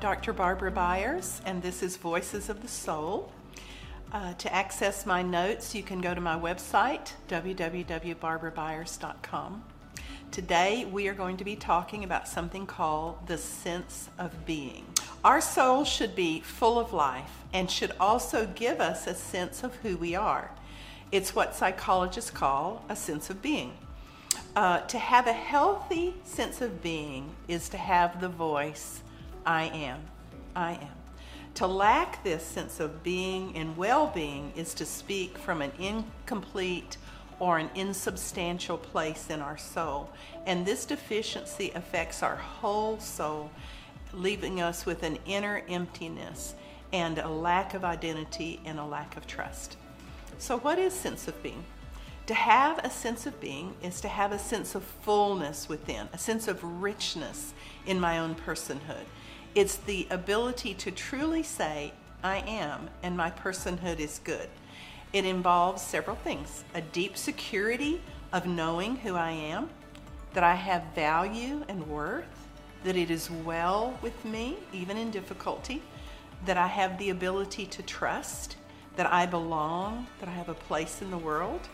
[0.00, 0.32] Dr.
[0.32, 3.30] Barbara Byers, and this is Voices of the Soul.
[4.10, 9.64] Uh, to access my notes, you can go to my website, www.barbarabyers.com.
[10.30, 14.86] Today, we are going to be talking about something called the sense of being.
[15.22, 19.74] Our soul should be full of life and should also give us a sense of
[19.76, 20.50] who we are.
[21.12, 23.76] It's what psychologists call a sense of being.
[24.56, 29.02] Uh, to have a healthy sense of being is to have the voice,
[29.46, 30.00] I am.
[30.54, 31.00] I am.
[31.54, 36.96] To lack this sense of being and well being is to speak from an incomplete
[37.38, 40.10] or an insubstantial place in our soul.
[40.46, 43.50] And this deficiency affects our whole soul,
[44.12, 46.54] leaving us with an inner emptiness
[46.92, 49.76] and a lack of identity and a lack of trust.
[50.38, 51.64] So, what is sense of being?
[52.26, 56.18] To have a sense of being is to have a sense of fullness within, a
[56.18, 57.54] sense of richness
[57.86, 59.04] in my own personhood.
[59.54, 64.48] It's the ability to truly say, I am, and my personhood is good.
[65.12, 68.00] It involves several things a deep security
[68.32, 69.70] of knowing who I am,
[70.34, 72.48] that I have value and worth,
[72.84, 75.82] that it is well with me, even in difficulty,
[76.46, 78.56] that I have the ability to trust,
[78.96, 81.68] that I belong, that I have a place in the world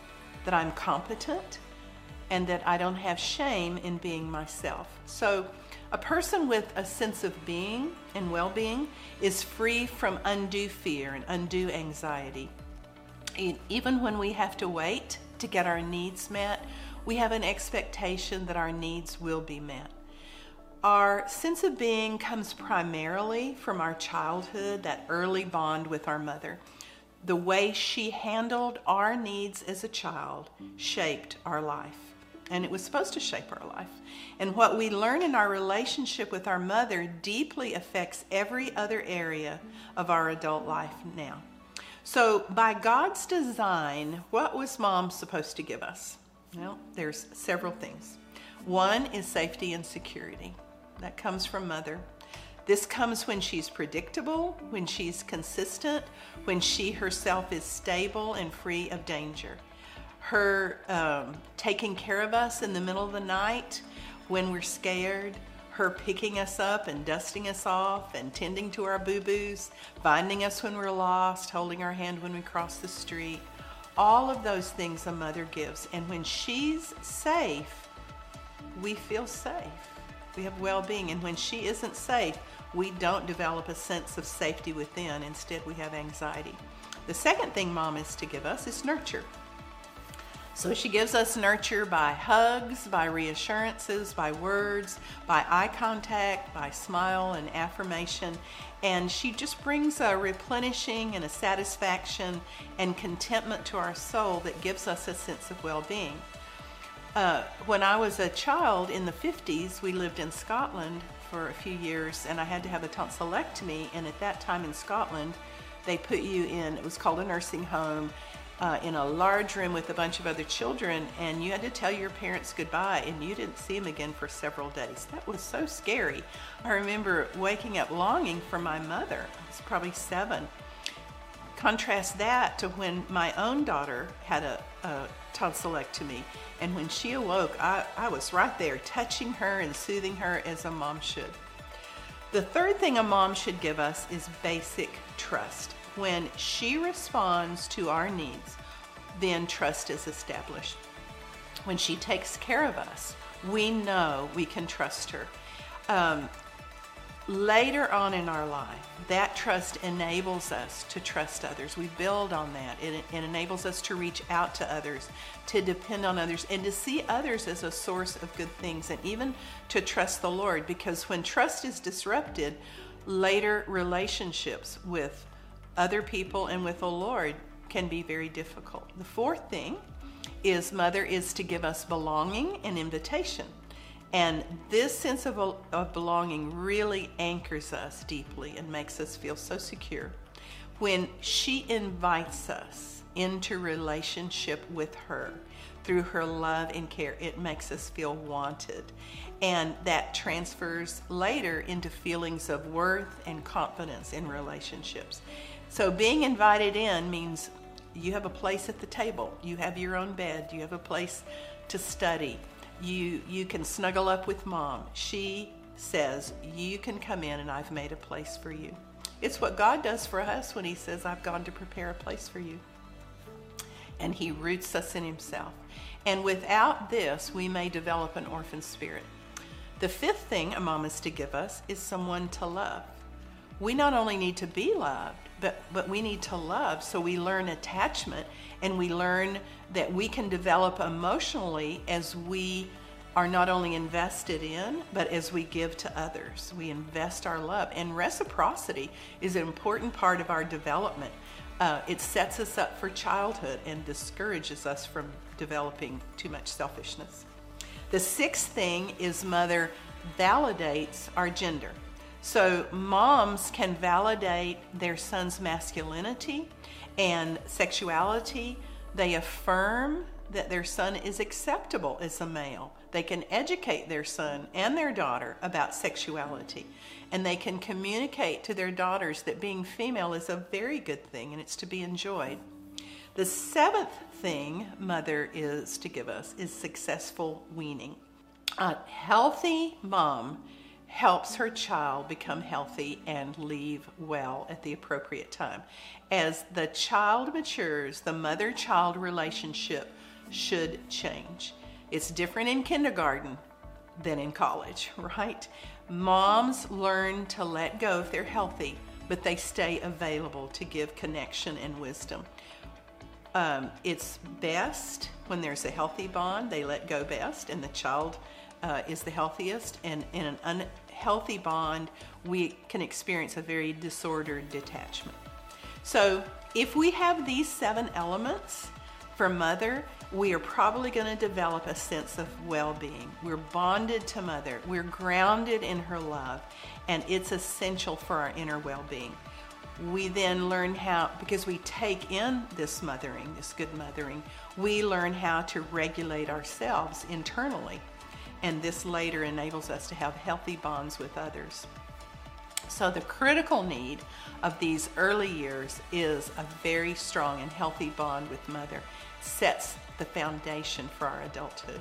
[0.47, 1.59] that I'm competent,
[2.29, 4.87] and that I don't have shame in being myself.
[5.05, 5.45] So,
[5.91, 8.87] a person with a sense of being and well being
[9.21, 12.49] is free from undue fear and undue anxiety.
[13.69, 16.65] Even when we have to wait to get our needs met,
[17.05, 19.91] we have an expectation that our needs will be met.
[20.83, 26.59] Our sense of being comes primarily from our childhood, that early bond with our mother
[27.25, 32.06] the way she handled our needs as a child shaped our life.
[32.49, 33.89] And it was supposed to shape our life.
[34.39, 39.59] And what we learn in our relationship with our mother deeply affects every other area
[39.97, 41.41] of our adult life now.
[42.03, 46.17] So, by God's design, what was mom supposed to give us?
[46.55, 48.17] Well, there's several things.
[48.65, 50.55] One is safety and security.
[50.99, 51.99] That comes from mother.
[52.65, 56.03] This comes when she's predictable, when she's consistent,
[56.45, 59.57] when she herself is stable and free of danger.
[60.27, 63.81] Her um, taking care of us in the middle of the night
[64.27, 65.37] when we're scared,
[65.69, 69.71] her picking us up and dusting us off and tending to our boo boos,
[70.03, 73.39] finding us when we're lost, holding our hand when we cross the street.
[73.97, 75.87] All of those things a mother gives.
[75.93, 77.87] And when she's safe,
[78.81, 79.63] we feel safe.
[80.35, 81.09] We have well being.
[81.09, 82.37] And when she isn't safe,
[82.73, 85.23] we don't develop a sense of safety within.
[85.23, 86.55] Instead, we have anxiety.
[87.07, 89.23] The second thing mom is to give us is nurture.
[90.57, 96.71] So she gives us nurture by hugs, by reassurances, by words, by eye contact, by
[96.71, 98.35] smile and affirmation.
[98.81, 102.41] And she just brings a replenishing and a satisfaction
[102.79, 106.19] and contentment to our soul that gives us a sense of well being.
[107.15, 111.53] Uh, when I was a child in the 50s, we lived in Scotland for a
[111.53, 113.89] few years and I had to have a tonsillectomy.
[113.93, 115.35] And at that time in Scotland,
[115.85, 118.09] they put you in, it was called a nursing home,
[118.59, 121.69] uh, in a large room with a bunch of other children, and you had to
[121.69, 125.07] tell your parents goodbye, and you didn't see them again for several days.
[125.11, 126.23] That was so scary.
[126.63, 129.25] I remember waking up longing for my mother.
[129.31, 130.47] I was probably seven.
[131.55, 136.23] Contrast that to when my own daughter had a, a tonsillectomy.
[136.61, 140.65] And when she awoke, I, I was right there touching her and soothing her as
[140.65, 141.31] a mom should.
[142.31, 145.73] The third thing a mom should give us is basic trust.
[145.97, 148.55] When she responds to our needs,
[149.19, 150.77] then trust is established.
[151.65, 153.15] When she takes care of us,
[153.49, 155.27] we know we can trust her.
[155.89, 156.29] Um,
[157.27, 161.75] later on in our life, that trust enables us to trust others.
[161.75, 162.77] We build on that.
[162.81, 165.09] It, it, enables us to reach out to others,
[165.47, 169.03] to depend on others, and to see others as a source of good things, and
[169.03, 169.33] even
[169.69, 170.67] to trust the Lord.
[170.67, 172.55] Because when trust is disrupted,
[173.07, 175.25] later relationships with
[175.77, 177.35] other people and with the Lord
[177.69, 178.89] can be very difficult.
[178.97, 179.77] The fourth thing
[180.43, 183.45] is Mother is to give us belonging and invitation.
[184.13, 185.37] And this sense of,
[185.71, 190.11] of belonging really anchors us deeply and makes us feel so secure.
[190.79, 195.33] When she invites us into relationship with her
[195.83, 198.83] through her love and care, it makes us feel wanted.
[199.41, 205.21] And that transfers later into feelings of worth and confidence in relationships.
[205.77, 207.51] So being invited in means
[207.93, 210.79] you have a place at the table, you have your own bed, you have a
[210.79, 211.21] place
[211.67, 212.39] to study,
[212.81, 214.85] you you can snuggle up with mom.
[214.93, 218.75] She says, You can come in and I've made a place for you.
[219.21, 222.27] It's what God does for us when He says, I've gone to prepare a place
[222.27, 222.57] for you.
[223.99, 225.53] And He roots us in Himself.
[226.07, 229.03] And without this, we may develop an orphan spirit.
[229.79, 232.81] The fifth thing a mom is to give us is someone to love.
[233.59, 236.83] We not only need to be loved, but, but we need to love.
[236.83, 238.27] So we learn attachment
[238.61, 239.39] and we learn
[239.73, 242.67] that we can develop emotionally as we
[243.15, 246.53] are not only invested in, but as we give to others.
[246.55, 247.69] We invest our love.
[247.73, 248.91] And reciprocity
[249.21, 251.11] is an important part of our development.
[251.59, 257.25] Uh, it sets us up for childhood and discourages us from developing too much selfishness.
[257.89, 259.71] The sixth thing is mother
[260.19, 261.71] validates our gender.
[262.21, 266.49] So moms can validate their son's masculinity
[266.97, 268.57] and sexuality.
[268.95, 272.73] They affirm that their son is acceptable as a male.
[272.91, 276.65] They can educate their son and their daughter about sexuality.
[277.11, 281.31] And they can communicate to their daughters that being female is a very good thing
[281.31, 282.37] and it's to be enjoyed.
[283.15, 287.95] The seventh thing mother is to give us is successful weaning.
[288.57, 290.43] A healthy mom
[290.87, 295.61] helps her child become healthy and leave well at the appropriate time.
[296.11, 299.91] As the child matures, the mother child relationship
[300.29, 301.53] should change.
[301.91, 303.37] It's different in kindergarten
[304.03, 305.47] than in college, right?
[305.89, 311.57] Moms learn to let go if they're healthy, but they stay available to give connection
[311.59, 312.23] and wisdom.
[313.35, 318.17] Um, it's best when there's a healthy bond, they let go best, and the child
[318.63, 319.79] uh, is the healthiest.
[319.83, 321.89] And in an unhealthy bond,
[322.25, 325.17] we can experience a very disordered detachment.
[325.83, 326.23] So,
[326.55, 328.69] if we have these seven elements
[329.15, 333.11] for mother, we are probably going to develop a sense of well being.
[333.23, 336.41] We're bonded to Mother, we're grounded in her love,
[336.87, 339.13] and it's essential for our inner well being.
[339.91, 344.23] We then learn how, because we take in this mothering, this good mothering,
[344.55, 347.79] we learn how to regulate ourselves internally.
[348.43, 351.65] And this later enables us to have healthy bonds with others.
[352.69, 353.99] So, the critical need
[354.43, 358.81] of these early years is a very strong and healthy bond with mother,
[359.21, 361.79] sets the foundation for our adulthood.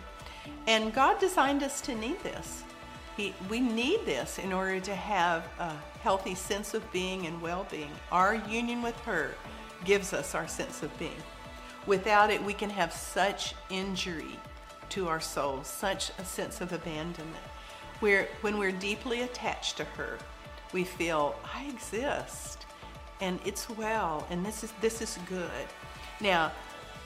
[0.66, 2.62] And God designed us to need this.
[3.16, 7.66] He, we need this in order to have a healthy sense of being and well
[7.70, 7.90] being.
[8.12, 9.30] Our union with her
[9.84, 11.22] gives us our sense of being.
[11.86, 14.38] Without it, we can have such injury
[14.90, 17.36] to our souls, such a sense of abandonment.
[18.00, 20.18] Where when we're deeply attached to her,
[20.72, 22.66] we feel, I exist
[23.20, 25.50] and it's well and this is this is good.
[26.20, 26.52] Now,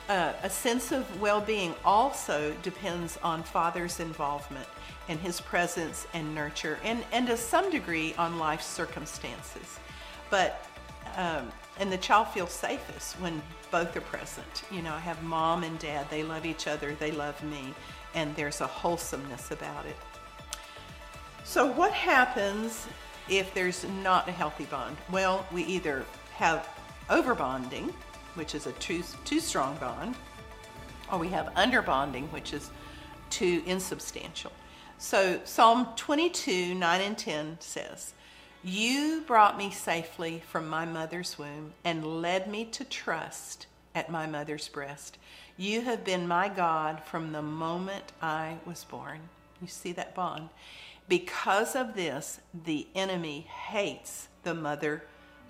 [0.08, 4.66] uh, a sense of well being also depends on father's involvement
[5.08, 9.78] and his presence and nurture, and, and to some degree on life's circumstances.
[10.30, 10.64] But,
[11.16, 11.50] um,
[11.80, 14.64] and the child feels safest when both are present.
[14.70, 17.74] You know, I have mom and dad, they love each other, they love me,
[18.14, 19.96] and there's a wholesomeness about it.
[21.42, 22.86] So, what happens
[23.28, 24.96] if there's not a healthy bond?
[25.10, 26.68] Well, we either have
[27.08, 27.92] overbonding,
[28.34, 30.16] which is a too, too strong bond,
[31.10, 32.70] or we have underbonding, which is
[33.30, 34.52] too insubstantial.
[34.98, 38.12] So Psalm 22, 9 and 10 says,
[38.62, 44.26] You brought me safely from my mother's womb and led me to trust at my
[44.26, 45.16] mother's breast.
[45.56, 49.20] You have been my God from the moment I was born.
[49.62, 50.50] You see that bond?
[51.08, 55.04] Because of this, the enemy hates the mother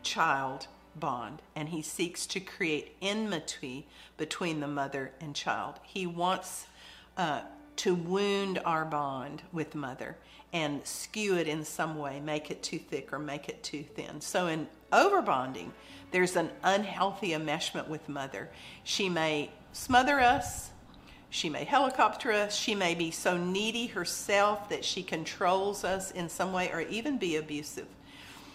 [0.04, 3.88] child bond and he seeks to create enmity
[4.18, 5.80] between the mother and child.
[5.82, 6.66] He wants
[7.16, 7.42] uh,
[7.76, 10.16] to wound our bond with mother
[10.52, 14.20] and skew it in some way, make it too thick or make it too thin.
[14.20, 15.70] So in overbonding,
[16.10, 18.50] there's an unhealthy enmeshment with mother.
[18.82, 20.70] She may smother us,
[21.30, 26.28] she may helicopter us, she may be so needy herself that she controls us in
[26.28, 27.86] some way or even be abusive.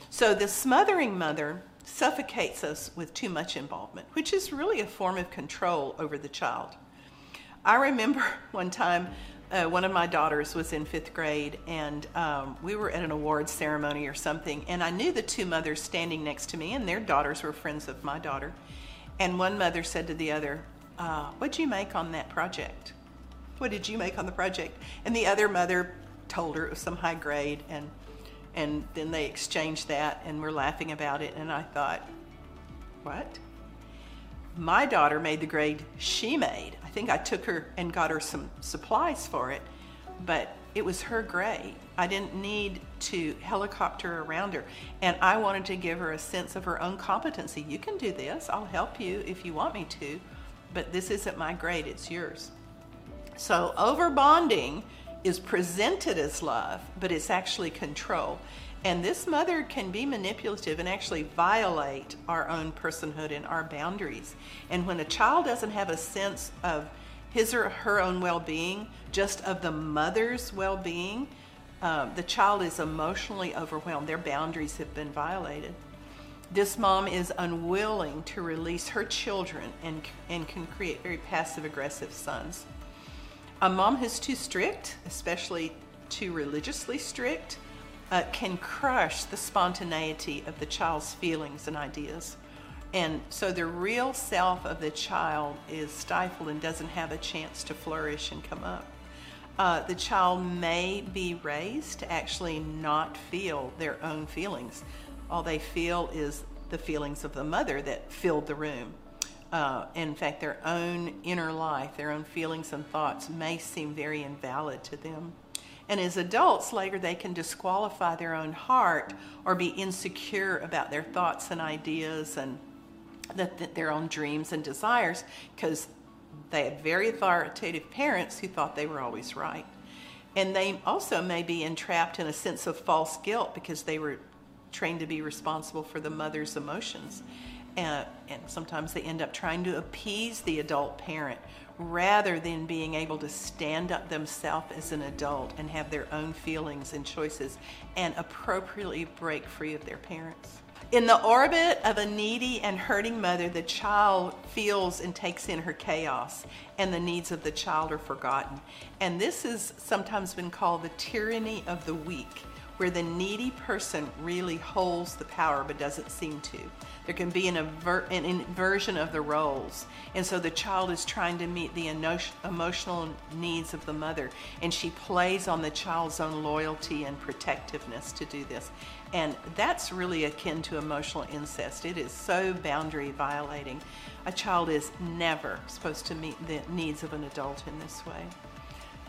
[0.09, 5.17] So the smothering mother suffocates us with too much involvement, which is really a form
[5.17, 6.71] of control over the child.
[7.63, 9.07] I remember one time
[9.51, 13.11] uh, one of my daughters was in fifth grade, and um, we were at an
[13.11, 16.87] awards ceremony or something, and I knew the two mothers standing next to me, and
[16.87, 18.53] their daughters were friends of my daughter.
[19.19, 20.61] And one mother said to the other,
[20.97, 22.93] uh, What'd you make on that project?
[23.59, 24.77] What did you make on the project?
[25.05, 25.93] And the other mother
[26.27, 27.89] told her it was some high grade, and
[28.55, 31.33] and then they exchanged that and were laughing about it.
[31.35, 32.07] And I thought,
[33.03, 33.37] what?
[34.57, 36.77] My daughter made the grade she made.
[36.95, 39.61] I think I took her and got her some supplies for it,
[40.25, 41.75] but it was her grade.
[41.97, 42.79] I didn't need
[43.11, 44.63] to helicopter around her.
[45.01, 47.65] And I wanted to give her a sense of her own competency.
[47.67, 48.49] You can do this.
[48.49, 50.21] I'll help you if you want me to.
[50.73, 52.51] But this isn't my grade, it's yours.
[53.35, 54.81] So over bonding
[55.25, 58.39] is presented as love, but it's actually control.
[58.85, 64.35] And this mother can be manipulative and actually violate our own personhood and our boundaries.
[64.69, 66.87] And when a child doesn't have a sense of
[67.31, 71.27] his or her own well being, just of the mother's well being,
[71.81, 74.05] um, the child is emotionally overwhelmed.
[74.07, 75.73] Their boundaries have been violated.
[76.51, 82.13] This mom is unwilling to release her children and, and can create very passive aggressive
[82.13, 82.65] sons.
[83.63, 85.75] A mom who's too strict, especially
[86.09, 87.57] too religiously strict,
[88.11, 92.37] uh, can crush the spontaneity of the child's feelings and ideas.
[92.93, 97.63] And so the real self of the child is stifled and doesn't have a chance
[97.65, 98.85] to flourish and come up.
[99.57, 104.83] Uh, the child may be raised to actually not feel their own feelings.
[105.29, 108.93] All they feel is the feelings of the mother that filled the room.
[109.51, 114.23] Uh, in fact, their own inner life, their own feelings and thoughts may seem very
[114.23, 115.31] invalid to them.
[115.87, 119.13] And as adults, later they can disqualify their own heart
[119.45, 122.57] or be insecure about their thoughts and ideas and
[123.73, 125.23] their own dreams and desires
[125.55, 125.87] because
[126.49, 129.65] they had very authoritative parents who thought they were always right.
[130.35, 134.19] And they also may be entrapped in a sense of false guilt because they were
[134.71, 137.23] trained to be responsible for the mother's emotions.
[137.77, 141.39] And, and sometimes they end up trying to appease the adult parent
[141.77, 146.33] rather than being able to stand up themselves as an adult and have their own
[146.33, 147.57] feelings and choices
[147.97, 150.61] and appropriately break free of their parents.
[150.91, 155.59] In the orbit of a needy and hurting mother, the child feels and takes in
[155.59, 156.45] her chaos,
[156.77, 158.61] and the needs of the child are forgotten.
[158.99, 162.43] And this has sometimes been called the tyranny of the weak,
[162.77, 166.57] where the needy person really holds the power but doesn't seem to.
[167.05, 169.85] There can be an, aver- an inversion of the roles.
[170.13, 171.87] And so the child is trying to meet the
[172.43, 174.29] emotional needs of the mother,
[174.61, 178.71] and she plays on the child's own loyalty and protectiveness to do this.
[179.13, 181.85] And that's really akin to emotional incest.
[181.85, 183.81] It is so boundary violating.
[184.25, 188.25] A child is never supposed to meet the needs of an adult in this way.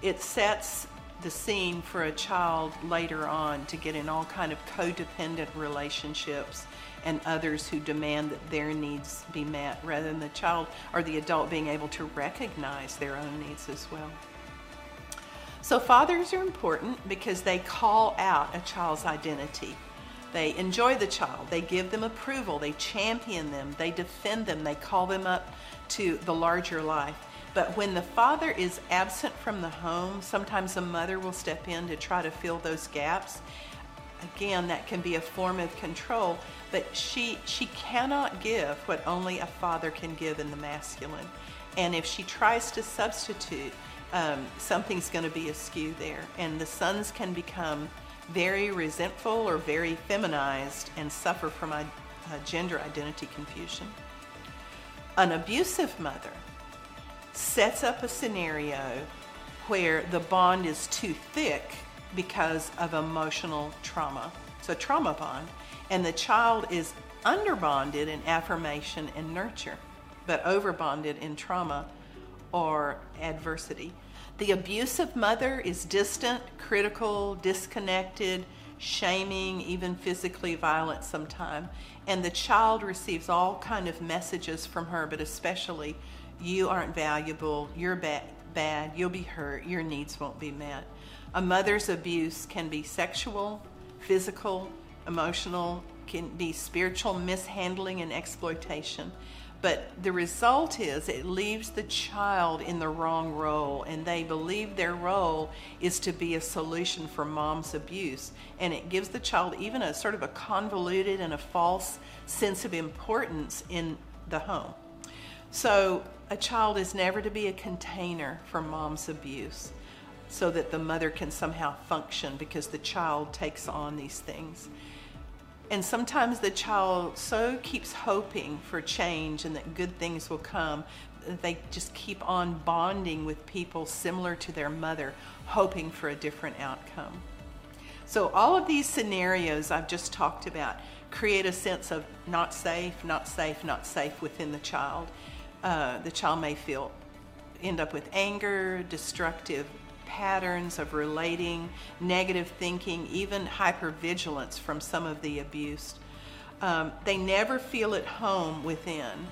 [0.02, 0.86] It sets
[1.22, 6.66] the scene for a child later on to get in all kind of codependent relationships
[7.04, 11.16] and others who demand that their needs be met rather than the child or the
[11.18, 14.10] adult being able to recognize their own needs as well.
[15.62, 19.74] So, fathers are important because they call out a child's identity.
[20.32, 24.74] They enjoy the child, they give them approval, they champion them, they defend them, they
[24.74, 25.52] call them up
[25.90, 27.16] to the larger life.
[27.56, 31.88] But when the father is absent from the home, sometimes a mother will step in
[31.88, 33.40] to try to fill those gaps.
[34.36, 36.38] Again that can be a form of control
[36.70, 41.26] but she she cannot give what only a father can give in the masculine.
[41.78, 43.72] And if she tries to substitute
[44.12, 46.24] um, something's going to be askew there.
[46.36, 47.88] And the sons can become
[48.34, 51.86] very resentful or very feminized and suffer from a,
[52.34, 53.86] a gender identity confusion.
[55.16, 56.32] An abusive mother
[57.36, 58.80] sets up a scenario
[59.68, 61.70] where the bond is too thick
[62.14, 64.32] because of emotional trauma.
[64.62, 65.46] So, trauma bond.
[65.90, 69.76] And the child is underbonded in affirmation and nurture,
[70.26, 71.86] but overbonded in trauma
[72.52, 73.92] or adversity.
[74.38, 78.44] The abusive mother is distant, critical, disconnected,
[78.78, 81.68] shaming, even physically violent sometimes.
[82.06, 85.96] And the child receives all kind of messages from her, but especially,
[86.40, 88.22] you aren't valuable, you're bad,
[88.54, 90.84] bad, you'll be hurt, your needs won't be met.
[91.34, 93.62] A mother's abuse can be sexual,
[94.00, 94.70] physical,
[95.06, 99.12] emotional, can be spiritual mishandling and exploitation.
[99.62, 104.76] But the result is it leaves the child in the wrong role, and they believe
[104.76, 105.50] their role
[105.80, 108.32] is to be a solution for mom's abuse.
[108.60, 112.64] And it gives the child even a sort of a convoluted and a false sense
[112.64, 113.96] of importance in
[114.28, 114.74] the home.
[115.50, 119.70] So a child is never to be a container for mom's abuse
[120.28, 124.68] so that the mother can somehow function because the child takes on these things.
[125.70, 130.84] And sometimes the child so keeps hoping for change and that good things will come,
[131.42, 135.12] they just keep on bonding with people similar to their mother,
[135.46, 137.20] hoping for a different outcome.
[138.04, 140.76] So, all of these scenarios I've just talked about
[141.10, 145.08] create a sense of not safe, not safe, not safe within the child.
[145.62, 146.92] Uh, the child may feel,
[147.62, 149.66] end up with anger, destructive
[150.06, 151.68] patterns of relating,
[152.00, 155.98] negative thinking, even hypervigilance from some of the abused.
[156.62, 159.26] Um, they never feel at home within.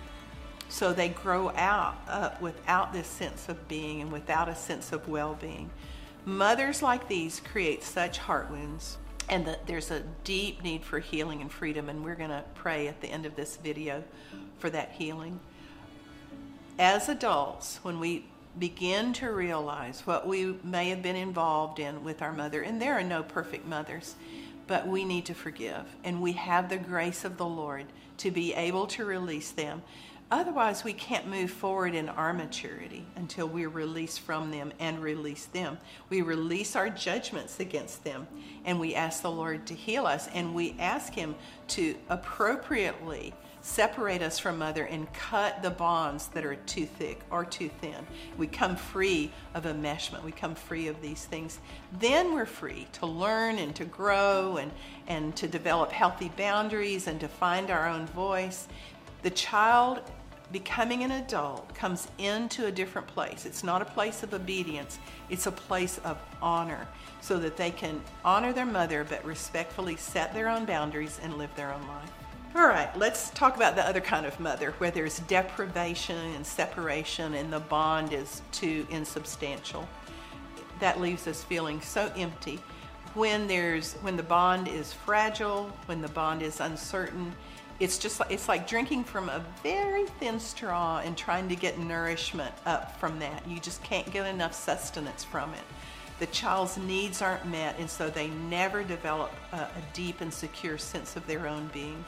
[0.69, 5.09] So they grow out up without this sense of being and without a sense of
[5.09, 5.71] well being.
[6.25, 8.97] Mothers like these create such heart wounds,
[9.29, 12.89] and that there's a deep need for healing and freedom, and we're going to pray
[12.89, 14.03] at the end of this video
[14.59, 15.39] for that healing.
[16.79, 18.25] As adults, when we
[18.59, 22.95] begin to realize what we may have been involved in with our mother, and there
[22.95, 24.17] are no perfect mothers,
[24.67, 27.87] but we need to forgive, and we have the grace of the Lord
[28.19, 29.83] to be able to release them.
[30.33, 35.47] Otherwise, we can't move forward in our maturity until we're released from them and release
[35.47, 35.79] them.
[36.09, 38.27] We release our judgments against them
[38.65, 41.37] and we ask the Lord to heal us and we ask Him
[41.69, 47.47] to appropriately separate us from mother and cut the bonds that are too thick or
[47.47, 48.07] too thin.
[48.37, 50.23] We come free of enmeshment.
[50.23, 51.59] We come free of these things.
[51.99, 54.71] Then we're free to learn and to grow and,
[55.07, 58.69] and to develop healthy boundaries and to find our own voice.
[59.23, 60.03] The child
[60.53, 63.47] becoming an adult comes into a different place.
[63.47, 64.99] It's not a place of obedience,
[65.31, 66.87] it's a place of honor
[67.23, 71.51] so that they can honor their mother but respectfully set their own boundaries and live
[71.57, 72.24] their own life.
[72.57, 77.35] All right, let's talk about the other kind of mother where there's deprivation and separation
[77.35, 79.89] and the bond is too insubstantial.
[80.79, 82.61] That leaves us feeling so empty.
[83.15, 87.33] When there's when the bond is fragile, when the bond is uncertain,
[87.81, 91.81] it's just like it's like drinking from a very thin straw and trying to get
[91.81, 93.45] nourishment up from that.
[93.49, 95.65] You just can't get enough sustenance from it.
[96.21, 100.79] The child's needs aren't met, and so they never develop a, a deep and secure
[100.79, 102.05] sense of their own being.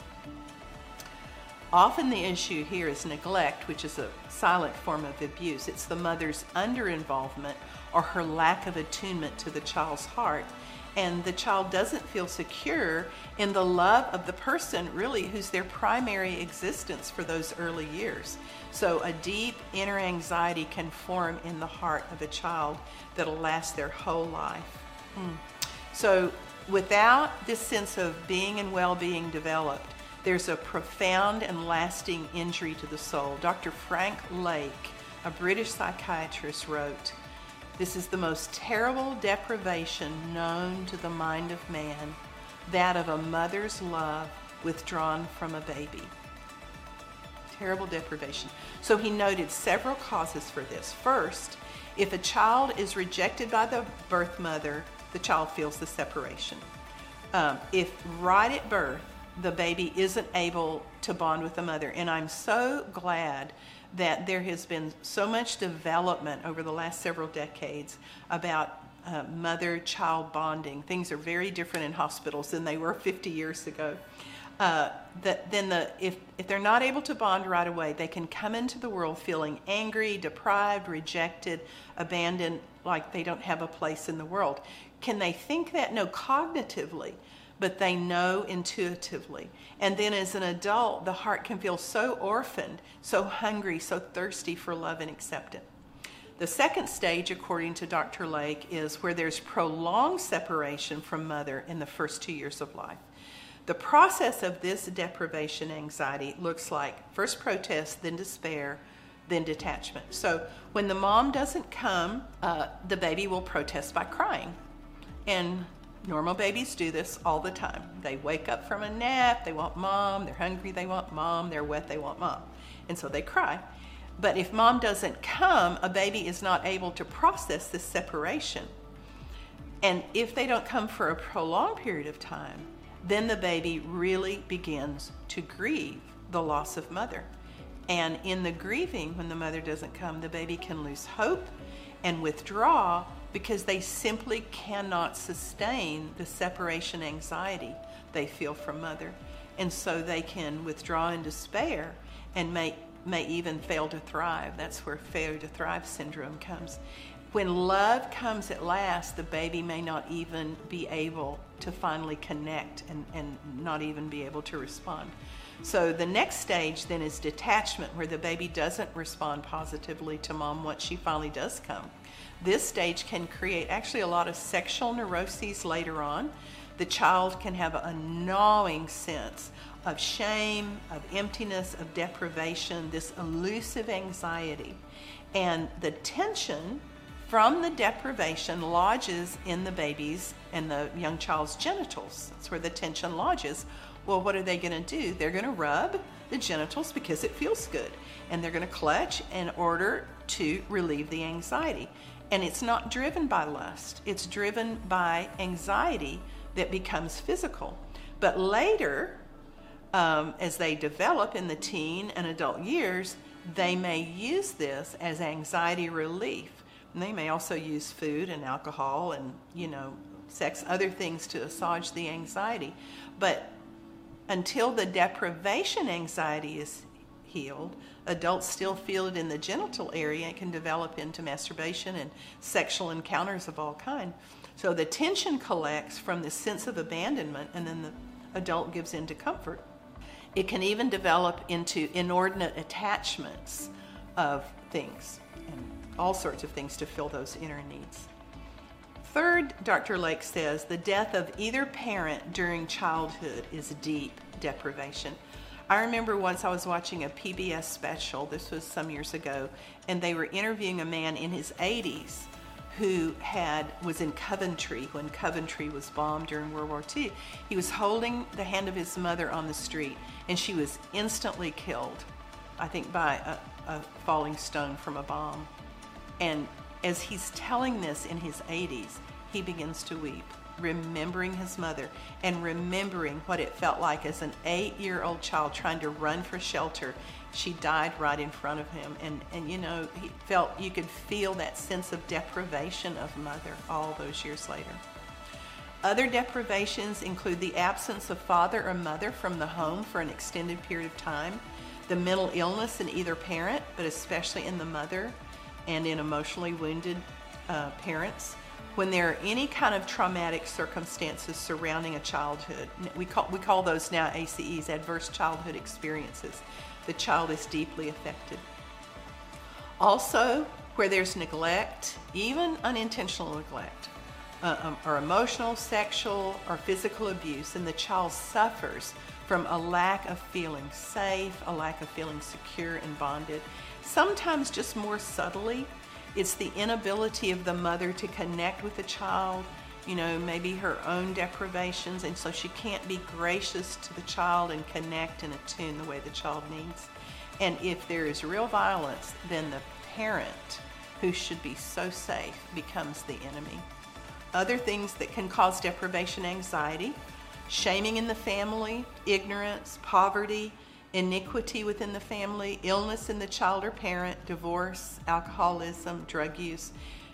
[1.73, 5.67] Often the issue here is neglect, which is a silent form of abuse.
[5.67, 7.57] It's the mother's underinvolvement
[7.93, 10.45] or her lack of attunement to the child's heart.
[10.97, 15.65] And the child doesn't feel secure in the love of the person, really, who's their
[15.65, 18.39] primary existence for those early years.
[18.71, 22.79] So, a deep inner anxiety can form in the heart of a child
[23.15, 24.63] that'll last their whole life.
[25.15, 25.35] Hmm.
[25.93, 26.33] So,
[26.69, 29.93] without this sense of being and well being developed,
[30.27, 33.39] there's a profound and lasting injury to the soul.
[33.41, 33.71] Dr.
[33.71, 34.73] Frank Lake,
[35.25, 37.13] a British psychiatrist, wrote
[37.79, 42.13] This is the most terrible deprivation known to the mind of man,
[42.73, 44.29] that of a mother's love
[44.65, 46.03] withdrawn from a baby.
[47.57, 48.51] Terrible deprivation.
[48.83, 50.93] So he noted several causes for this.
[50.93, 51.57] First,
[51.97, 56.59] if a child is rejected by the birth mother, the child feels the separation.
[57.33, 59.01] Um, if right at birth
[59.43, 61.91] the baby isn't able to bond with the mother.
[61.91, 63.53] And I'm so glad
[63.97, 67.99] that there has been so much development over the last several decades
[68.31, 70.83] about uh, mother child bonding.
[70.83, 73.97] Things are very different in hospitals than they were 50 years ago.
[74.59, 74.91] Uh,
[75.23, 78.55] that then the if if they're not able to bond right away, they can come
[78.55, 81.61] into the world feeling angry, deprived, rejected,
[81.99, 84.63] abandoned, like they don't have a place in the world.
[85.03, 85.93] Can they think that?
[85.93, 87.13] No, cognitively
[87.59, 89.51] but they know intuitively.
[89.81, 94.55] And then as an adult, the heart can feel so orphaned, so hungry, so thirsty
[94.55, 95.65] for love and acceptance.
[96.39, 98.27] The second stage, according to Dr.
[98.27, 102.99] Lake, is where there's prolonged separation from mother in the first two years of life.
[103.65, 108.79] The process of this deprivation anxiety looks like first protest, then despair,
[109.29, 110.07] then detachment.
[110.11, 114.55] So when the mom doesn't come, uh, the baby will protest by crying.
[115.27, 115.65] And
[116.07, 117.83] Normal babies do this all the time.
[118.03, 121.65] They wake up from a nap, they want mom, they're hungry, they want mom, they're
[121.65, 122.43] wet, they want mom.
[122.89, 123.59] And so they cry.
[124.21, 128.65] But if mom doesn't come, a baby is not able to process this separation.
[129.83, 132.61] And if they don't come for a prolonged period of time,
[133.05, 137.25] then the baby really begins to grieve the loss of mother.
[137.89, 141.47] And in the grieving, when the mother doesn't come, the baby can lose hope
[142.03, 143.05] and withdraw
[143.37, 147.75] because they simply cannot sustain the separation anxiety
[148.15, 149.13] they feel from mother.
[149.59, 151.95] And so they can withdraw in despair
[152.35, 154.57] and may, may even fail to thrive.
[154.57, 156.79] That's where failure to thrive syndrome comes.
[157.33, 162.85] When love comes at last, the baby may not even be able to finally connect
[162.89, 165.11] and, and not even be able to respond.
[165.63, 170.63] So the next stage then is detachment, where the baby doesn't respond positively to mom
[170.63, 171.91] once she finally does come.
[172.43, 176.31] This stage can create actually a lot of sexual neuroses later on.
[176.79, 179.51] The child can have a gnawing sense
[179.87, 184.75] of shame, of emptiness, of deprivation, this elusive anxiety.
[185.35, 186.81] And the tension
[187.29, 192.31] from the deprivation lodges in the baby's and the young child's genitals.
[192.35, 193.67] That's where the tension lodges.
[194.07, 195.13] Well, what are they going to do?
[195.15, 197.91] They're going to rub the genitals because it feels good.
[198.31, 201.89] And they're going to clutch in order to relieve the anxiety.
[202.31, 206.21] And it's not driven by lust, it's driven by anxiety
[206.57, 207.79] that becomes physical.
[208.19, 209.19] But later,
[209.93, 213.17] um, as they develop in the teen and adult years,
[213.55, 216.51] they may use this as anxiety relief.
[216.95, 219.93] And they may also use food and alcohol and, you know,
[220.29, 222.75] sex, other things to assuage the anxiety.
[223.21, 223.53] But
[224.29, 226.83] until the deprivation anxiety is
[227.25, 232.11] healed, adults still feel it in the genital area and can develop into masturbation and
[232.41, 234.13] sexual encounters of all kind.
[234.57, 237.93] So the tension collects from the sense of abandonment and then the
[238.35, 239.63] adult gives into comfort.
[240.35, 243.71] It can even develop into inordinate attachments
[244.17, 248.09] of things and all sorts of things to fill those inner needs.
[249.17, 249.97] Third, Dr.
[249.97, 255.15] Lake says the death of either parent during childhood is deep deprivation.
[255.71, 259.49] I remember once I was watching a PBS special, this was some years ago,
[259.89, 262.25] and they were interviewing a man in his 80s
[262.77, 267.11] who had was in Coventry when Coventry was bombed during World War II.
[267.49, 269.97] He was holding the hand of his mother on the street
[270.29, 272.05] and she was instantly killed,
[272.59, 275.49] I think by a, a falling stone from a bomb.
[276.21, 276.47] And
[276.87, 278.99] as he's telling this in his 80s,
[279.33, 280.25] he begins to weep,
[280.61, 281.91] remembering his mother
[282.23, 286.23] and remembering what it felt like as an eight year old child trying to run
[286.23, 286.95] for shelter.
[287.33, 288.95] She died right in front of him.
[289.03, 293.55] And, and you know, he felt you could feel that sense of deprivation of mother
[293.69, 294.71] all those years later.
[295.83, 300.63] Other deprivations include the absence of father or mother from the home for an extended
[300.63, 301.39] period of time,
[301.89, 305.13] the mental illness in either parent, but especially in the mother,
[305.67, 306.97] and in emotionally wounded
[307.49, 308.35] uh, parents.
[308.75, 313.63] When there are any kind of traumatic circumstances surrounding a childhood, we call, we call
[313.63, 316.43] those now ACEs, adverse childhood experiences,
[316.87, 318.39] the child is deeply affected.
[319.81, 323.89] Also, where there's neglect, even unintentional neglect,
[324.43, 328.93] uh, um, or emotional, sexual, or physical abuse, and the child suffers
[329.27, 333.41] from a lack of feeling safe, a lack of feeling secure and bonded.
[333.87, 335.67] Sometimes, just more subtly,
[336.17, 339.45] it's the inability of the mother to connect with the child,
[339.87, 344.51] you know, maybe her own deprivations, and so she can't be gracious to the child
[344.51, 346.89] and connect and attune the way the child needs.
[347.41, 349.61] And if there is real violence, then the
[349.95, 350.61] parent,
[351.01, 353.59] who should be so safe, becomes the enemy.
[354.35, 356.93] Other things that can cause deprivation anxiety
[357.49, 360.53] shaming in the family, ignorance, poverty,
[360.93, 366.73] iniquity within the family, illness in the child or parent, divorce, alcoholism, drug use.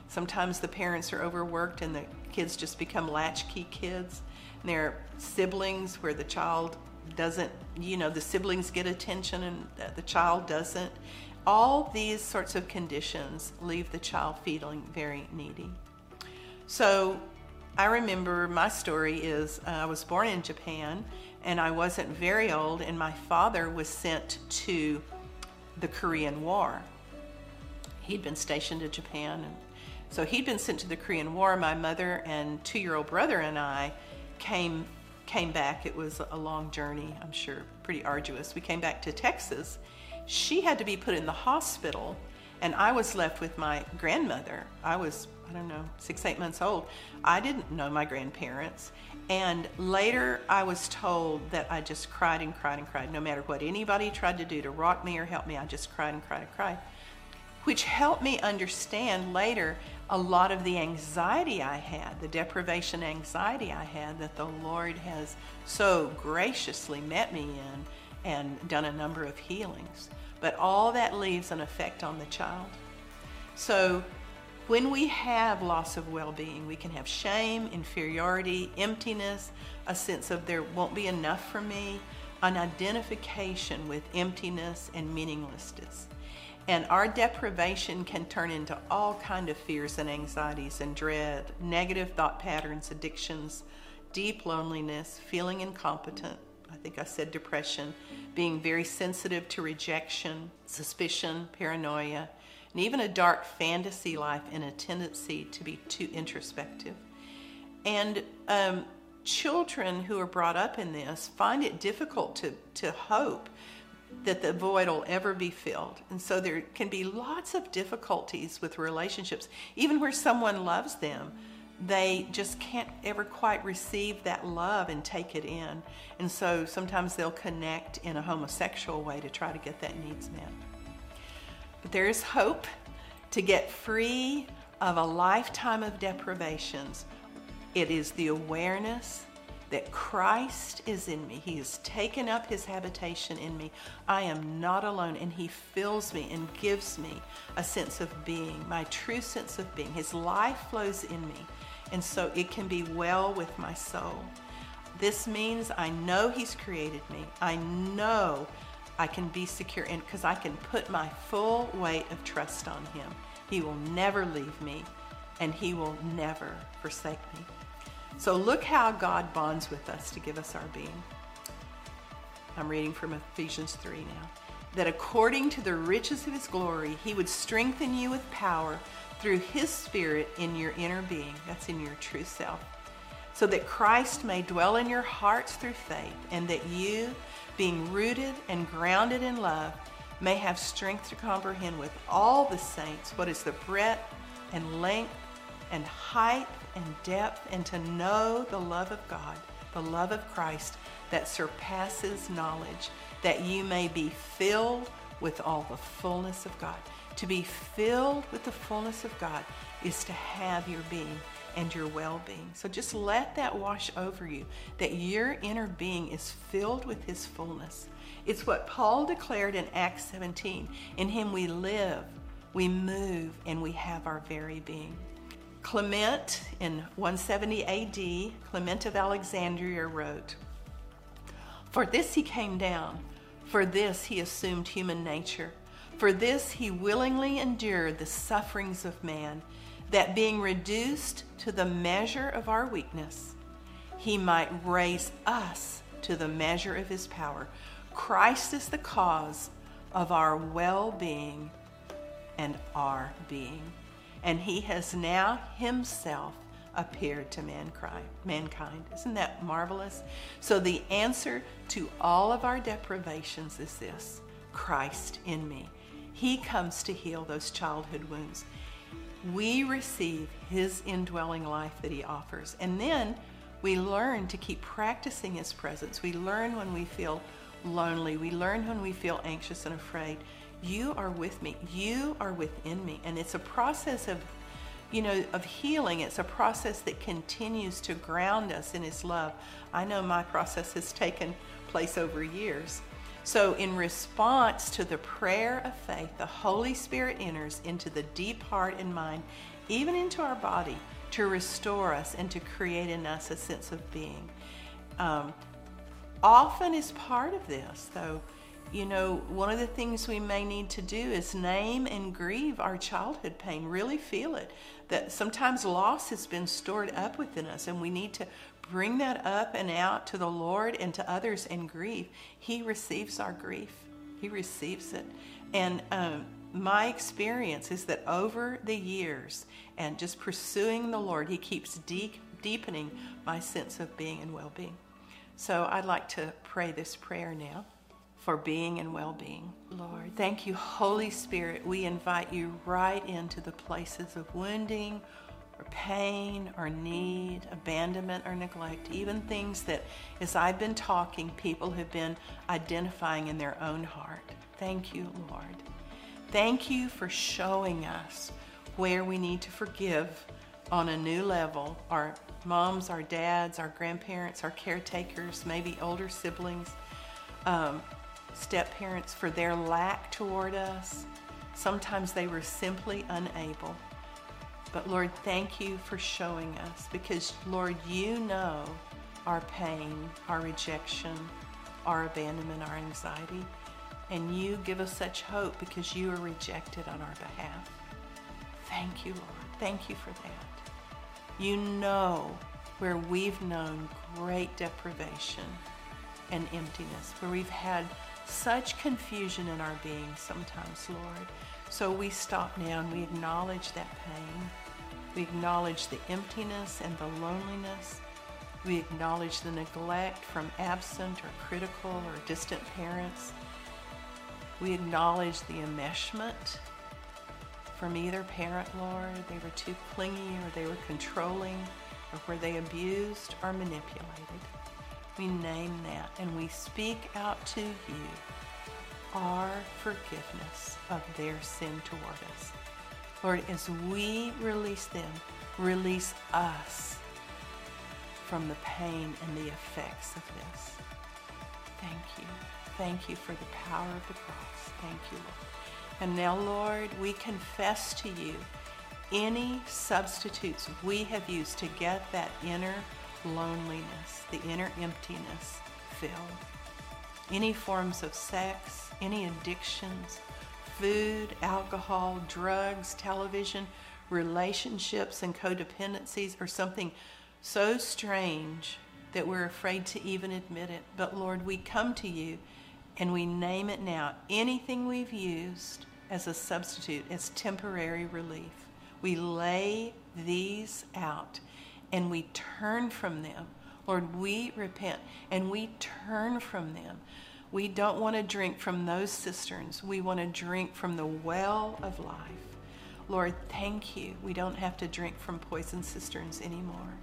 [0.09, 4.23] Sometimes the parents are overworked and the kids just become latchkey kids.
[4.61, 6.77] And there are siblings where the child
[7.17, 10.93] doesn't, you know, the siblings get attention and the child doesn't.
[11.47, 15.71] All these sorts of conditions leave the child feeling very needy.
[16.67, 17.19] So
[17.77, 21.05] I remember my story is uh, I was born in Japan
[21.45, 25.03] and I wasn't very old, and my father was sent to
[25.81, 26.83] the Korean War.
[28.01, 29.57] He'd been stationed in Japan, and
[30.11, 31.57] so he'd been sent to the Korean War.
[31.57, 33.93] My mother and two-year-old brother and I
[34.39, 34.85] came
[35.25, 35.87] came back.
[35.87, 38.55] It was a long journey, I'm sure, pretty arduous.
[38.55, 39.79] We came back to Texas.
[40.27, 42.17] She had to be put in the hospital,
[42.61, 44.67] and I was left with my grandmother.
[44.85, 46.87] I was I don't know, six, eight months old.
[47.23, 48.91] I didn't know my grandparents.
[49.29, 53.13] And later I was told that I just cried and cried and cried.
[53.13, 55.95] No matter what anybody tried to do to rock me or help me, I just
[55.95, 56.79] cried and cried and cried.
[57.65, 59.77] Which helped me understand later
[60.09, 64.97] a lot of the anxiety I had, the deprivation anxiety I had, that the Lord
[64.99, 65.37] has
[65.67, 67.85] so graciously met me in
[68.25, 70.09] and done a number of healings.
[70.41, 72.67] But all that leaves an effect on the child.
[73.55, 74.03] So
[74.69, 79.51] when we have loss of well being, we can have shame, inferiority, emptiness,
[79.87, 82.01] a sense of there won't be enough for me,
[82.43, 86.07] an identification with emptiness and meaninglessness.
[86.69, 92.13] And our deprivation can turn into all kind of fears and anxieties and dread, negative
[92.15, 93.65] thought patterns, addictions,
[94.13, 96.39] deep loneliness, feeling incompetent.
[96.71, 97.93] I think I said depression,
[98.35, 102.29] being very sensitive to rejection, suspicion, paranoia,
[102.73, 106.95] and even a dark fantasy life and a tendency to be too introspective.
[107.85, 108.85] And um,
[109.25, 113.49] children who are brought up in this find it difficult to, to hope
[114.25, 116.01] that the void will ever be filled.
[116.11, 121.33] And so there can be lots of difficulties with relationships, even where someone loves them.
[121.85, 125.83] They just can't ever quite receive that love and take it in.
[126.21, 130.31] And so sometimes they'll connect in a homosexual way to try to get that needs
[130.31, 130.72] met.
[131.83, 132.67] But there is hope
[133.33, 134.47] to get free
[134.81, 137.05] of a lifetime of deprivations.
[137.75, 139.25] It is the awareness
[139.71, 141.41] that Christ is in me.
[141.43, 143.73] He has taken up his habitation in me.
[144.07, 147.23] I am not alone, and he fills me and gives me
[147.57, 149.93] a sense of being, my true sense of being.
[149.95, 151.47] His life flows in me,
[151.91, 154.23] and so it can be well with my soul.
[154.99, 157.25] This means I know he's created me.
[157.41, 158.47] I know
[158.99, 162.85] I can be secure in because I can put my full weight of trust on
[162.87, 163.11] him.
[163.51, 164.85] He will never leave me,
[165.41, 167.45] and he will never forsake me.
[168.19, 171.03] So look how God bonds with us to give us our being.
[172.57, 174.31] I'm reading from Ephesians 3 now.
[174.75, 178.79] That according to the riches of his glory, he would strengthen you with power
[179.21, 181.35] through his spirit in your inner being.
[181.47, 182.63] That's in your true self.
[183.35, 187.15] So that Christ may dwell in your hearts through faith, and that you,
[187.57, 189.73] being rooted and grounded in love,
[190.21, 194.15] may have strength to comprehend with all the saints what is the breadth
[194.53, 195.13] and length
[195.73, 199.37] and height and depth and to know the love of God,
[199.73, 200.77] the love of Christ
[201.11, 202.91] that surpasses knowledge,
[203.23, 204.89] that you may be filled
[205.21, 206.77] with all the fullness of God.
[207.17, 209.45] To be filled with the fullness of God
[209.85, 211.19] is to have your being
[211.57, 212.51] and your well being.
[212.55, 214.47] So just let that wash over you,
[214.79, 217.89] that your inner being is filled with His fullness.
[218.27, 220.69] It's what Paul declared in Acts 17.
[220.97, 222.05] In Him we live,
[222.53, 224.97] we move, and we have our very being.
[225.63, 230.35] Clement in 170 AD, Clement of Alexandria wrote,
[231.71, 232.99] For this he came down,
[233.47, 235.53] for this he assumed human nature,
[235.99, 239.41] for this he willingly endured the sufferings of man,
[239.93, 243.35] that being reduced to the measure of our weakness,
[243.99, 247.47] he might raise us to the measure of his power.
[247.95, 249.51] Christ is the cause
[249.95, 251.51] of our well being
[252.39, 253.73] and our being
[254.23, 256.35] and he has now himself
[256.77, 258.05] appeared to mankind.
[258.25, 258.85] Mankind.
[258.95, 260.03] Isn't that marvelous?
[260.41, 264.21] So the answer to all of our deprivations is this
[264.53, 265.69] Christ in me.
[266.13, 268.45] He comes to heal those childhood wounds.
[269.33, 272.57] We receive his indwelling life that he offers.
[272.61, 273.15] And then
[273.63, 276.03] we learn to keep practicing his presence.
[276.03, 277.23] We learn when we feel
[277.65, 278.17] lonely.
[278.17, 280.19] We learn when we feel anxious and afraid
[280.63, 281.57] you are with me.
[281.73, 283.01] You are within me.
[283.05, 284.19] And it's a process of,
[284.91, 286.01] you know, of healing.
[286.01, 289.33] It's a process that continues to ground us in His love.
[289.73, 291.35] I know my process has taken
[291.69, 292.81] place over years.
[293.25, 298.43] So, in response to the prayer of faith, the Holy Spirit enters into the deep
[298.43, 299.23] heart and mind,
[299.69, 300.77] even into our body,
[301.13, 304.29] to restore us and to create in us a sense of being.
[304.99, 305.33] Um,
[306.23, 308.21] often, is part of this, though,
[308.73, 312.59] you know, one of the things we may need to do is name and grieve
[312.59, 314.51] our childhood pain, really feel it.
[314.89, 318.27] That sometimes loss has been stored up within us, and we need to
[318.71, 322.07] bring that up and out to the Lord and to others and grief,
[322.39, 323.73] He receives our grief,
[324.21, 325.05] He receives it.
[325.55, 329.47] And um, my experience is that over the years
[329.79, 332.91] and just pursuing the Lord, He keeps deep, deepening
[333.27, 334.77] my sense of being and well being.
[335.37, 337.65] So I'd like to pray this prayer now
[338.23, 339.53] for being and well being.
[339.71, 341.67] Lord, thank you, Holy Spirit.
[341.67, 345.01] We invite you right into the places of wounding
[345.63, 349.85] or pain or need, abandonment or neglect, even things that,
[350.21, 352.17] as I've been talking, people have been
[352.49, 354.33] identifying in their own heart.
[354.59, 355.57] Thank you, Lord.
[356.31, 358.33] Thank you for showing us
[358.77, 360.27] where we need to forgive
[360.73, 366.71] on a new level our moms, our dads, our grandparents, our caretakers, maybe older siblings.
[367.47, 367.83] Um,
[368.35, 371.05] step parents for their lack toward us.
[371.55, 373.77] Sometimes they were simply unable.
[374.73, 378.65] But Lord, thank you for showing us because, Lord, you know
[379.27, 381.17] our pain, our rejection,
[381.87, 383.45] our abandonment, our anxiety.
[384.11, 387.71] And you give us such hope because you are rejected on our behalf.
[388.67, 389.59] Thank you, Lord.
[389.61, 390.73] Thank you for that.
[391.39, 392.37] You know
[392.79, 395.45] where we've known great deprivation
[396.31, 397.87] and emptiness, where we've had
[398.27, 401.29] such confusion in our being sometimes, Lord.
[401.73, 404.51] So we stop now and we acknowledge that pain.
[405.17, 408.03] We acknowledge the emptiness and the loneliness.
[408.67, 413.33] We acknowledge the neglect from absent or critical or distant parents.
[414.61, 416.59] We acknowledge the enmeshment
[417.79, 419.17] from either parent, Lord.
[419.31, 421.57] They were too clingy or they were controlling
[422.13, 424.43] or were they abused or manipulated.
[425.17, 428.09] We name that and we speak out to you
[429.15, 429.51] our
[429.83, 432.53] forgiveness of their sin toward us.
[433.23, 435.13] Lord, as we release them,
[435.59, 436.99] release us
[438.27, 440.77] from the pain and the effects of this.
[441.81, 442.25] Thank you.
[442.79, 444.73] Thank you for the power of the cross.
[444.81, 446.01] Thank you, Lord.
[446.01, 448.35] And now, Lord, we confess to you
[449.13, 452.75] any substitutes we have used to get that inner
[453.25, 455.59] loneliness, the inner emptiness
[456.01, 456.13] filled.
[457.31, 460.21] Any forms of sex, any addictions,
[460.79, 463.67] food, alcohol, drugs, television,
[464.11, 466.93] relationships, and codependencies are something
[467.41, 468.79] so strange
[469.13, 470.83] that we're afraid to even admit it.
[470.97, 472.39] But Lord, we come to you
[472.97, 474.15] and we name it now.
[474.31, 478.67] Anything we've used as a substitute, as temporary relief,
[479.03, 481.41] we lay these out
[481.91, 483.47] and we turn from them.
[483.89, 487.01] Lord, we repent and we turn from them.
[487.53, 489.85] We don't want to drink from those cisterns.
[489.85, 492.17] We want to drink from the well of life.
[493.09, 494.15] Lord, thank you.
[494.23, 496.95] We don't have to drink from poison cisterns anymore.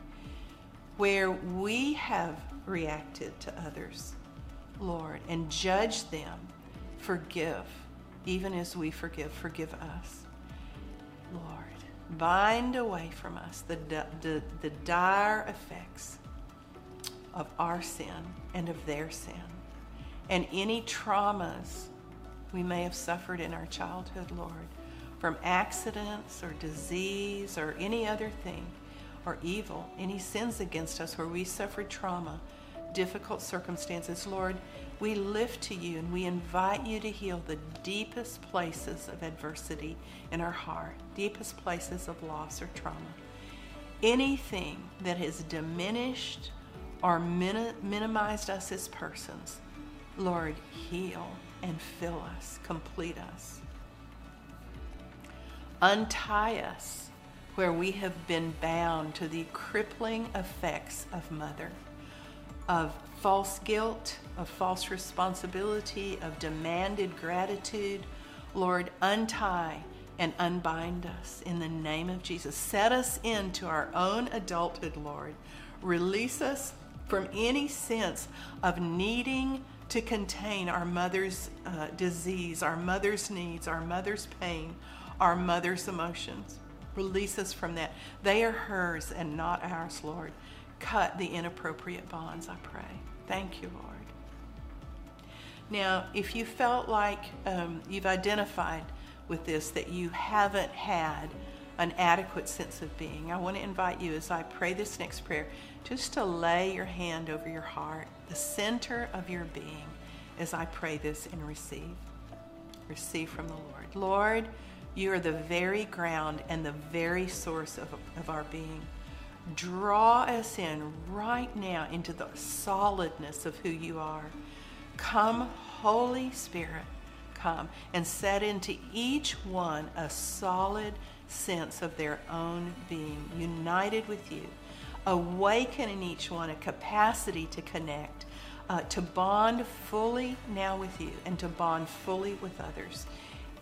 [0.98, 2.36] Where we have
[2.66, 4.14] reacted to others,
[4.80, 6.40] Lord, and judge them,
[6.98, 7.64] forgive,
[8.26, 9.32] even as we forgive.
[9.32, 10.24] Forgive us.
[11.32, 13.78] Lord, bind away from us the,
[14.22, 16.18] the, the dire effects
[17.36, 19.34] of our sin and of their sin,
[20.30, 21.86] and any traumas
[22.54, 24.52] we may have suffered in our childhood, Lord,
[25.20, 28.66] from accidents or disease or any other thing
[29.26, 32.40] or evil, any sins against us where we suffered trauma
[32.94, 34.56] difficult circumstances, Lord,
[35.00, 39.96] we lift to you and we invite you to heal the deepest places of adversity
[40.32, 42.98] in our heart, deepest places of loss or trauma.
[44.04, 46.52] Anything that has diminished
[47.02, 49.60] or min- minimized us as persons,
[50.20, 51.26] Lord, heal
[51.64, 53.62] and fill us, complete us.
[55.82, 57.10] Untie us
[57.56, 61.72] where we have been bound to the crippling effects of mother
[62.70, 68.06] of false guilt, of false responsibility, of demanded gratitude.
[68.54, 69.84] Lord, untie
[70.20, 72.56] and unbind us in the name of Jesus.
[72.56, 75.34] Set us into our own adulthood, Lord.
[75.82, 76.74] Release us
[77.08, 78.28] from any sense
[78.62, 84.76] of needing to contain our mother's uh, disease, our mother's needs, our mother's pain,
[85.20, 86.60] our mother's emotions.
[86.96, 87.94] Release us from that.
[88.24, 90.32] They are hers and not ours, Lord
[90.80, 92.82] cut the inappropriate bonds, I pray.
[93.28, 93.86] Thank you, Lord.
[95.70, 98.84] Now, if you felt like um, you've identified
[99.28, 101.30] with this, that you haven't had
[101.78, 105.22] an adequate sense of being, I want to invite you as I pray this next
[105.22, 105.48] prayer
[105.84, 109.86] just to lay your hand over your heart, the center of your being,
[110.38, 111.96] as I pray this and receive.
[112.88, 113.96] Receive from the Lord.
[113.96, 114.48] Lord,
[114.96, 117.88] you are the very ground and the very source of,
[118.18, 118.82] of our being
[119.56, 124.26] draw us in right now into the solidness of who you are.
[124.98, 125.50] Come,
[125.82, 126.86] Holy Spirit,
[127.34, 130.94] come and set into each one a solid
[131.28, 134.44] sense of their own being, united with you.
[135.10, 138.26] Awaken in each one a capacity to connect,
[138.70, 143.06] uh, to bond fully now with you, and to bond fully with others.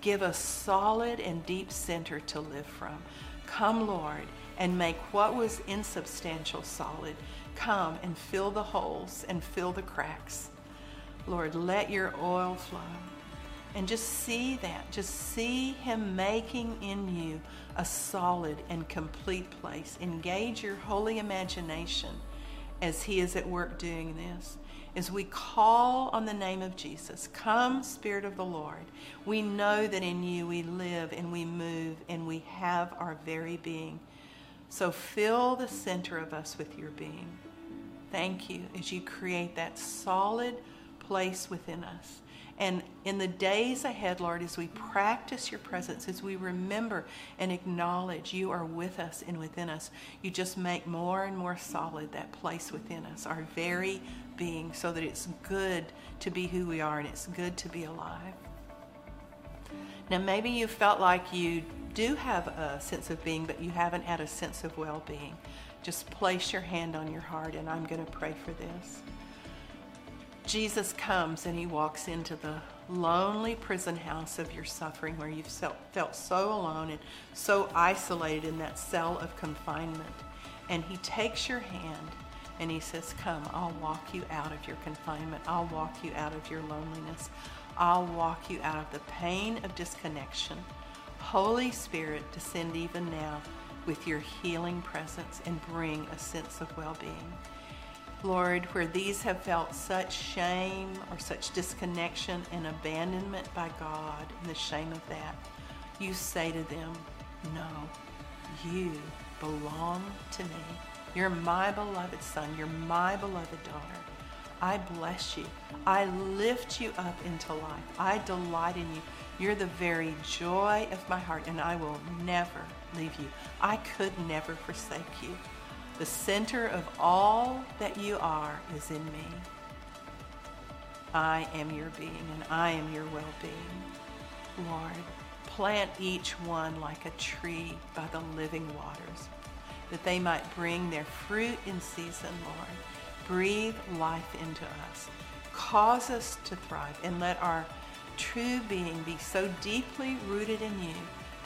[0.01, 3.01] Give a solid and deep center to live from.
[3.45, 7.15] Come, Lord and make what was insubstantial solid.
[7.55, 10.49] Come and fill the holes and fill the cracks.
[11.27, 12.79] Lord, let your oil flow.
[13.77, 14.91] And just see that.
[14.91, 17.39] Just see Him making in you
[17.75, 19.99] a solid and complete place.
[20.01, 22.09] Engage your holy imagination
[22.81, 24.57] as He is at work doing this.
[24.95, 28.83] As we call on the name of Jesus, come, Spirit of the Lord.
[29.27, 33.57] We know that in you we live and we move and we have our very
[33.57, 33.99] being.
[34.69, 37.27] So fill the center of us with your being.
[38.11, 40.55] Thank you as you create that solid
[40.97, 42.21] place within us.
[42.59, 47.05] And in the days ahead, Lord, as we practice your presence, as we remember
[47.37, 49.91] and acknowledge you are with us and within us,
[50.23, 54.01] you just make more and more solid that place within us, our very
[54.37, 55.85] being, so that it's good
[56.19, 58.33] to be who we are and it's good to be alive.
[60.09, 64.03] Now, maybe you felt like you do have a sense of being, but you haven't
[64.03, 65.35] had a sense of well being.
[65.83, 69.01] Just place your hand on your heart, and I'm going to pray for this.
[70.47, 72.55] Jesus comes and he walks into the
[72.89, 76.99] lonely prison house of your suffering where you've felt, so alone and
[77.33, 80.15] so isolated in that cell of confinement.
[80.69, 82.07] And he takes your hand
[82.61, 85.43] and he says, Come, I'll walk you out of your confinement.
[85.47, 87.29] I'll walk you out of your loneliness.
[87.77, 90.57] I'll walk you out of the pain of disconnection.
[91.19, 93.41] Holy Spirit, descend even now
[93.85, 97.33] with your healing presence and bring a sense of well being.
[98.23, 104.49] Lord, where these have felt such shame or such disconnection and abandonment by God and
[104.49, 105.35] the shame of that,
[105.99, 106.93] you say to them,
[107.53, 107.67] No,
[108.71, 108.91] you
[109.39, 110.49] belong to me.
[111.13, 112.49] You're my beloved son.
[112.57, 113.99] You're my beloved daughter.
[114.61, 115.45] I bless you.
[115.85, 117.99] I lift you up into life.
[117.99, 119.01] I delight in you.
[119.39, 122.61] You're the very joy of my heart, and I will never
[122.95, 123.27] leave you.
[123.61, 125.37] I could never forsake you.
[125.99, 129.25] The center of all that you are is in me.
[131.11, 134.67] I am your being, and I am your well being.
[134.69, 134.91] Lord,
[135.47, 139.27] plant each one like a tree by the living waters,
[139.89, 142.77] that they might bring their fruit in season, Lord.
[143.27, 145.09] Breathe life into us.
[145.51, 147.65] Cause us to thrive, and let our
[148.17, 150.93] true being be so deeply rooted in you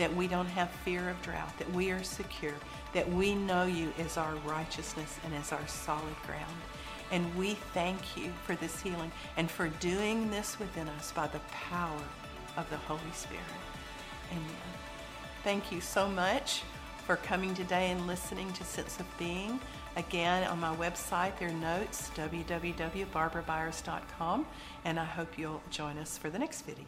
[0.02, 2.56] that we don't have fear of drought, that we are secure,
[2.91, 6.58] that we know you as our righteousness and as our solid ground.
[7.12, 11.38] And we thank you for this healing and for doing this within us by the
[11.52, 12.02] power
[12.58, 13.43] of the Holy Spirit.
[14.32, 14.43] Amen.
[15.43, 16.64] Thank you so much
[17.06, 19.60] for coming today and listening to Sense of Being.
[19.97, 24.47] Again, on my website, there are notes, www.barbarabyers.com,
[24.84, 26.88] and I hope you'll join us for the next video.